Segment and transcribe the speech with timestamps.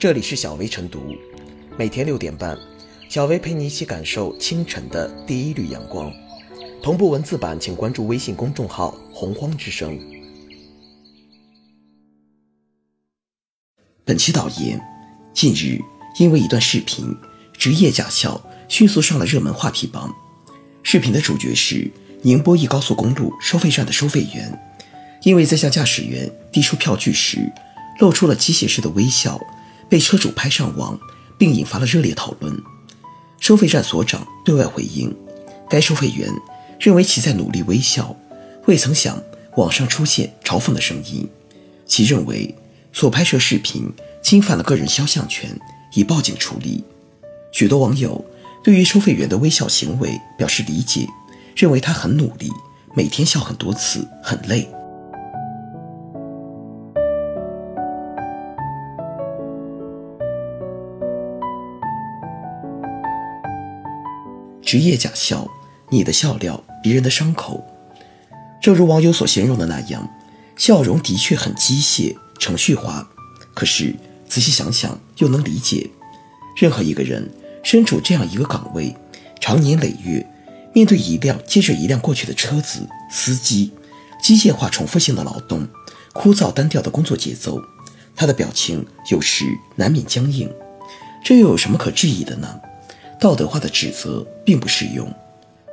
[0.00, 1.14] 这里是小薇晨读，
[1.76, 2.58] 每天六点半，
[3.10, 6.10] 小薇陪你一起感受清晨的第一缕阳光。
[6.82, 10.00] 同步文字版，请关注微信公众号“洪荒之声”。
[14.02, 14.80] 本期导言：
[15.34, 15.78] 近日，
[16.18, 17.14] 因为一段视频，
[17.52, 20.10] 职业驾校迅速上了热门话题榜。
[20.82, 21.90] 视频的主角是
[22.22, 24.58] 宁波一高速公路收费站的收费员，
[25.24, 27.52] 因为在向驾驶员递出票据时，
[27.98, 29.38] 露出了机械式的微笑。
[29.90, 30.98] 被车主拍上网，
[31.36, 32.56] 并引发了热烈讨论。
[33.40, 35.14] 收费站所长对外回应，
[35.68, 36.32] 该收费员
[36.78, 38.14] 认为其在努力微笑，
[38.66, 39.20] 未曾想
[39.56, 41.28] 网上出现嘲讽的声音。
[41.86, 42.54] 其认为
[42.92, 43.90] 所拍摄视频
[44.22, 45.50] 侵犯了个人肖像权，
[45.94, 46.84] 已报警处理。
[47.50, 48.24] 许多网友
[48.62, 51.08] 对于收费员的微笑行为表示理解，
[51.56, 52.48] 认为他很努力，
[52.94, 54.68] 每天笑很多次，很累。
[64.70, 65.50] 职业假笑，
[65.88, 67.66] 你的笑料，别人的伤口。
[68.62, 70.08] 正如网友所形容的那样，
[70.56, 73.10] 笑容的确很机械、程序化。
[73.52, 73.96] 可是
[74.28, 75.90] 仔细想想，又能理解。
[76.56, 77.28] 任何一个人
[77.64, 78.94] 身处这样一个岗位，
[79.40, 80.24] 长年累月，
[80.72, 83.72] 面对一辆接着一辆过去的车子、司机，
[84.22, 85.66] 机械化、重复性的劳动，
[86.12, 87.60] 枯燥单调的工作节奏，
[88.14, 90.48] 他的表情有时难免僵硬。
[91.24, 92.60] 这又有什么可质疑的呢？
[93.20, 95.06] 道德化的指责并不适用，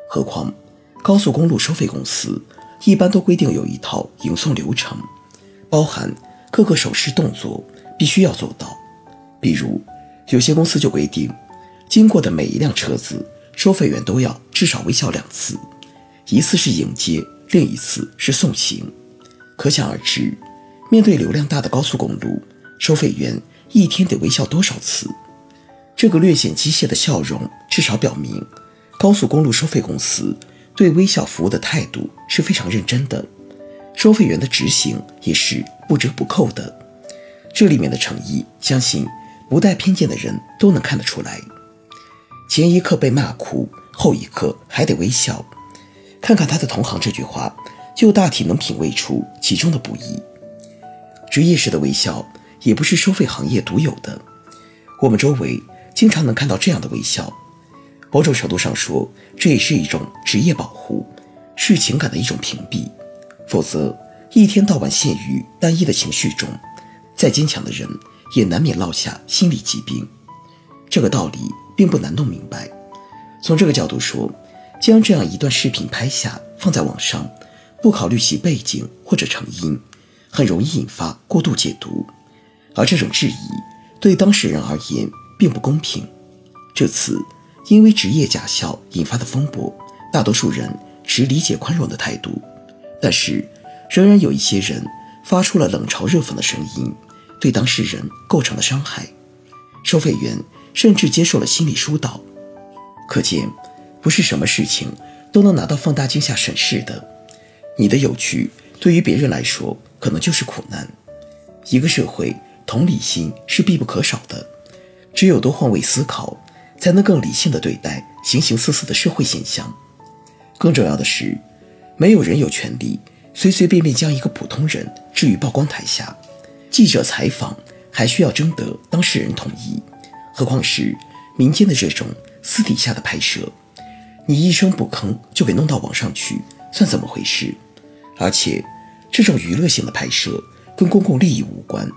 [0.09, 0.53] 何况
[1.01, 2.41] 高速公路收费公司
[2.83, 4.97] 一般都规定有一套迎送流程，
[5.69, 6.13] 包含
[6.51, 7.63] 各个手势动作
[7.97, 8.77] 必须要做到。
[9.39, 9.81] 比如，
[10.27, 11.33] 有些公司就规定，
[11.89, 13.25] 经过的每一辆车子，
[13.55, 15.57] 收费员都要至少微笑两次，
[16.27, 18.91] 一次是迎接，另一次是送行。
[19.55, 20.37] 可想而知，
[20.91, 22.41] 面对流量大的高速公路，
[22.77, 25.09] 收费员一天得微笑多少次？
[25.97, 28.45] 这个略显机械的笑容，至少表明
[28.99, 30.37] 高速公路收费公司
[30.75, 33.25] 对微笑服务的态度是非常认真的，
[33.95, 36.71] 收费员的执行也是不折不扣的。
[37.51, 39.07] 这里面的诚意，相信
[39.49, 41.39] 不带偏见的人都能看得出来。
[42.47, 45.43] 前一刻被骂哭，后一刻还得微笑，
[46.21, 47.55] 看看他的同行这句话，
[47.95, 50.21] 就大体能品味出其中的不易。
[51.31, 52.23] 职业式的微笑
[52.61, 54.21] 也不是收费行业独有的，
[55.01, 55.59] 我们周围。
[55.97, 57.35] 经常能看到这样的微笑，
[58.11, 61.03] 某种程度上说，这也是一种职业保护，
[61.55, 62.87] 是情感的一种屏蔽。
[63.47, 63.97] 否则，
[64.31, 66.47] 一天到晚陷于单一的情绪中，
[67.15, 67.89] 再坚强的人
[68.35, 70.07] 也难免落下心理疾病。
[70.87, 71.39] 这个道理
[71.75, 72.69] 并不难弄明白。
[73.41, 74.31] 从这个角度说，
[74.79, 77.27] 将这样一段视频拍下放在网上，
[77.81, 79.81] 不考虑其背景或者成因，
[80.29, 82.05] 很容易引发过度解读，
[82.75, 83.33] 而这种质疑
[83.99, 85.09] 对当事人而言。
[85.37, 86.07] 并不公平。
[86.73, 87.19] 这次
[87.67, 89.73] 因为职业假笑引发的风波，
[90.11, 92.41] 大多数人持理解宽容的态度，
[93.01, 93.47] 但是
[93.89, 94.85] 仍然有一些人
[95.23, 96.93] 发出了冷嘲热讽的声音，
[97.39, 99.07] 对当事人构成了伤害。
[99.83, 100.37] 收费员
[100.73, 102.19] 甚至接受了心理疏导。
[103.07, 103.49] 可见，
[104.01, 104.91] 不是什么事情
[105.31, 107.07] 都能拿到放大镜下审视的。
[107.77, 108.49] 你的有趣
[108.79, 110.87] 对于别人来说可能就是苦难。
[111.69, 114.45] 一个社会同理心是必不可少的。
[115.17, 116.37] 只有多换位思考，
[116.77, 119.75] 才能更理性的对待形形色色的社会现象。
[120.59, 121.35] 更重要的是，
[121.97, 122.99] 没有人有权利
[123.33, 126.15] 随随便便将一个普通人置于曝光台下。
[126.69, 127.57] 记者采访
[127.91, 129.81] 还需要征得当事人同意，
[130.35, 130.95] 何况是
[131.35, 132.05] 民间的这种
[132.43, 133.51] 私底下的拍摄？
[134.27, 136.39] 你一声不吭就给弄到网上去，
[136.71, 137.51] 算怎么回事？
[138.19, 138.63] 而且，
[139.11, 140.39] 这种娱乐性的拍摄
[140.77, 141.89] 跟公共利益无关，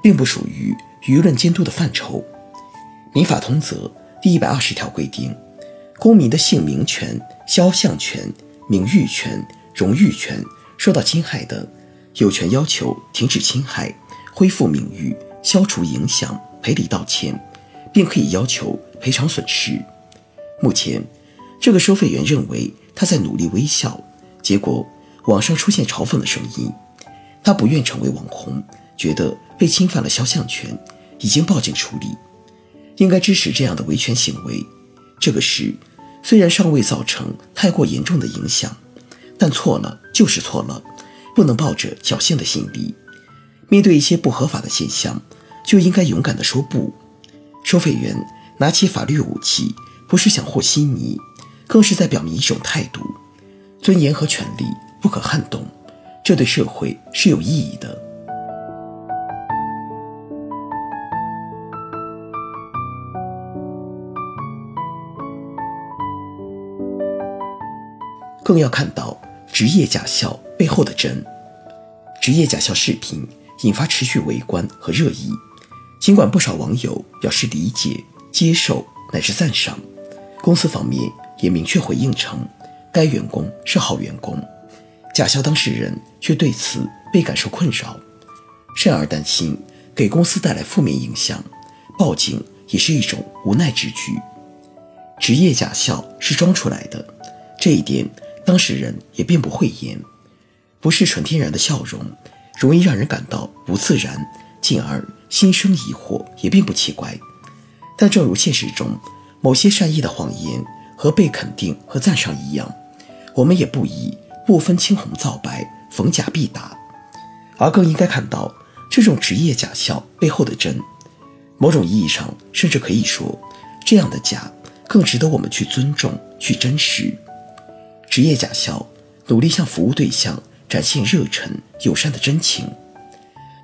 [0.00, 0.72] 并不属于
[1.08, 2.24] 舆论监督的范畴。
[3.14, 3.90] 民法通则
[4.22, 5.34] 第一百二十条规定，
[5.98, 8.32] 公民的姓名权、肖像权、
[8.68, 10.44] 名誉权、荣誉权
[10.76, 11.66] 受到侵害的，
[12.14, 13.94] 有权要求停止侵害、
[14.32, 17.38] 恢复名誉、消除影响、赔礼道歉，
[17.92, 19.82] 并可以要求赔偿损失。
[20.60, 21.02] 目前，
[21.60, 24.00] 这个收费员认为他在努力微笑，
[24.42, 24.86] 结果
[25.26, 26.72] 网上出现嘲讽的声音，
[27.42, 28.62] 他不愿成为网红，
[28.96, 30.78] 觉得被侵犯了肖像权，
[31.18, 32.08] 已经报警处理。
[32.98, 34.64] 应该支持这样的维权行为。
[35.18, 35.74] 这个事
[36.22, 38.76] 虽然尚未造成太过严重的影响，
[39.36, 40.82] 但错了就是错了，
[41.34, 42.94] 不能抱着侥幸的心理。
[43.68, 45.20] 面对一些不合法的现象，
[45.66, 46.94] 就应该勇敢地说不。
[47.64, 48.16] 收费员
[48.58, 49.74] 拿起法律武器，
[50.08, 51.18] 不是想和稀泥，
[51.66, 53.00] 更是在表明一种态度：
[53.82, 54.64] 尊严和权利
[55.02, 55.66] 不可撼动。
[56.24, 58.07] 这对社会是有意义的。
[68.48, 69.20] 更要看到
[69.52, 71.22] 职业假笑背后的真。
[72.18, 73.28] 职业假笑视频
[73.62, 75.30] 引发持续围观和热议，
[76.00, 78.02] 尽管不少网友表示理解、
[78.32, 79.78] 接受乃至赞赏，
[80.40, 81.12] 公司方面
[81.42, 82.38] 也明确回应称，
[82.90, 84.42] 该员工是好员工，
[85.14, 88.00] 假笑当事人却对此倍感受困扰，
[88.74, 89.54] 甚而担心
[89.94, 91.44] 给公司带来负面影响，
[91.98, 94.18] 报警也是一种无奈之举。
[95.20, 97.06] 职业假笑是装出来的，
[97.60, 98.08] 这一点
[98.48, 100.00] 当事人也并不讳言。
[100.80, 102.00] 不是纯天然的笑容，
[102.58, 104.26] 容易让人感到不自然，
[104.62, 107.18] 进而心生疑惑，也并不奇怪。
[107.98, 108.98] 但正如现实中
[109.42, 110.64] 某些善意的谎言
[110.96, 112.74] 和被肯定和赞赏一样，
[113.34, 114.16] 我们也不宜
[114.46, 116.74] 不分青红皂白，逢假必打，
[117.58, 118.54] 而更应该看到
[118.90, 120.80] 这种职业假笑背后的真。
[121.58, 123.38] 某种意义上，甚至可以说，
[123.84, 124.50] 这样的假
[124.86, 127.14] 更值得我们去尊重、去珍视。
[128.08, 128.86] 职业假笑，
[129.26, 130.42] 努力向服务对象。
[130.68, 131.50] 展现热忱
[131.80, 132.70] 友善的真情，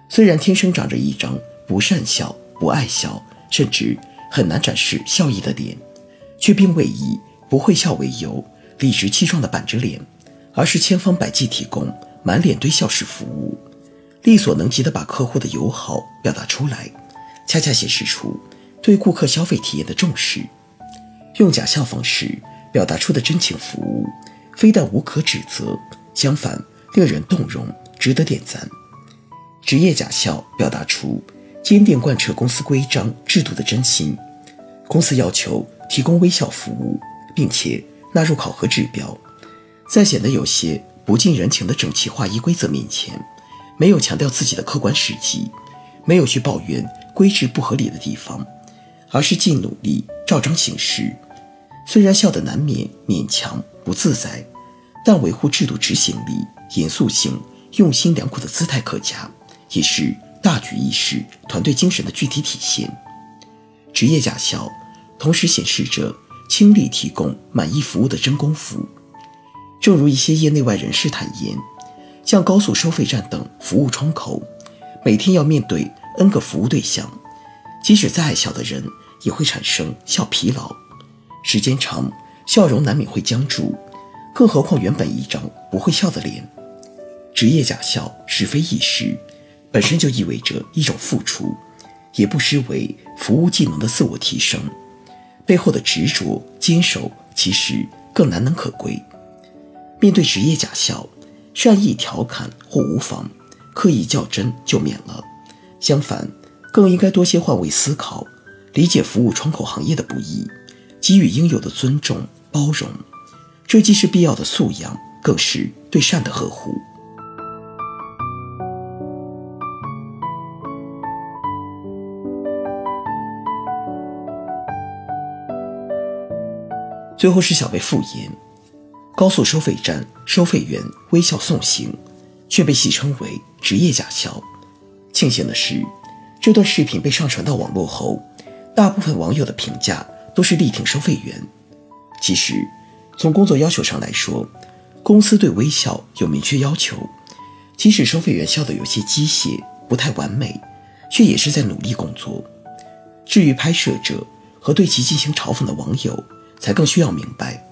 [0.09, 1.39] 虽然天生长着一张
[1.69, 3.95] 不善笑、不爱笑，甚至
[4.31, 5.77] 很难展示笑意的脸，
[6.39, 7.21] 却并未以
[7.51, 8.43] 不会笑为由，
[8.79, 10.01] 理直气壮地板着脸，
[10.55, 13.59] 而是千方百计提供满脸堆笑式服务，
[14.23, 16.91] 力所能及地把客户的友好表达出来，
[17.47, 18.41] 恰恰显示出
[18.83, 20.41] 对顾客消费体验的重视。
[21.37, 22.39] 用假笑方式
[22.73, 24.07] 表达出的真情服务，
[24.57, 25.79] 非但无可指责，
[26.15, 26.63] 相反。
[26.95, 27.67] 令人动容，
[27.99, 28.69] 值得点赞。
[29.63, 31.21] 职业假笑表达出
[31.61, 34.17] 坚定贯彻公司规章制度的真心。
[34.87, 37.01] 公司要求提供微笑服务，
[37.35, 39.19] 并且纳入考核指标。
[39.91, 43.13] 在显得有些不近人情的整齐划一规则面前，
[43.77, 45.51] 没有强调自己的客观实际，
[46.05, 48.47] 没有去抱怨规制不合理的地方，
[49.11, 51.13] 而是尽努力照章行事。
[51.89, 54.45] 虽然笑得难免勉强不自在，
[55.05, 56.47] 但维护制度执行力。
[56.77, 57.41] 严肃性、
[57.75, 59.31] 用心良苦的姿态可嘉，
[59.71, 62.91] 也是大局意识、团队精神的具体体现。
[63.93, 64.69] 职业假笑，
[65.19, 66.13] 同时显示着
[66.49, 68.89] 倾力提供满意服务的真功夫。
[69.81, 71.57] 正如一些业内外人士坦言，
[72.25, 74.43] 像高速收费站等服务窗口，
[75.05, 75.89] 每天要面对
[76.19, 77.09] N 个服务对象，
[77.85, 78.83] 即使再小的人，
[79.23, 80.75] 也会产生笑疲劳，
[81.45, 82.11] 时间长，
[82.47, 83.75] 笑容难免会僵住。
[84.35, 86.49] 更何况原本一张不会笑的脸。
[87.33, 89.17] 职业假笑是非易事，
[89.71, 91.55] 本身就意味着一种付出，
[92.15, 94.61] 也不失为服务技能的自我提升。
[95.47, 99.01] 背后的执着坚守，其实更难能可贵。
[100.01, 101.09] 面对职业假笑，
[101.55, 103.31] 善意调侃或无妨，
[103.73, 105.23] 刻意较真就免了。
[105.79, 106.29] 相反，
[106.73, 108.27] 更应该多些换位思考，
[108.73, 110.47] 理解服务窗口行业的不易，
[111.07, 112.17] 给予应有的尊重
[112.51, 112.89] 包容。
[113.67, 116.75] 这既是必要的素养，更是对善的呵护。
[127.19, 128.31] 最后是小贝复言：
[129.15, 130.81] 高速收费站收费员
[131.11, 131.95] 微笑送行，
[132.49, 133.29] 却被戏称为
[133.61, 134.43] 职业假笑。
[135.13, 135.85] 庆幸的是，
[136.41, 138.23] 这段视频被上传到网络后，
[138.75, 141.47] 大部分网友的评价都是力挺收费员。
[142.21, 142.55] 其实，
[143.19, 144.49] 从工作要求上来说，
[145.03, 146.97] 公司对微笑有明确要求，
[147.77, 150.59] 即使收费员笑得有些机械、不太完美，
[151.11, 152.43] 却也是在努力工作。
[153.27, 154.27] 至于拍摄者
[154.61, 156.25] 和对其进行嘲讽的网友，
[156.59, 157.63] 才更需要明白，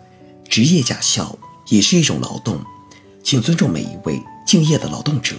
[0.48, 1.38] 职业假笑
[1.68, 2.60] 也是一种劳动，
[3.22, 5.36] 请尊重每一位敬业的劳动者。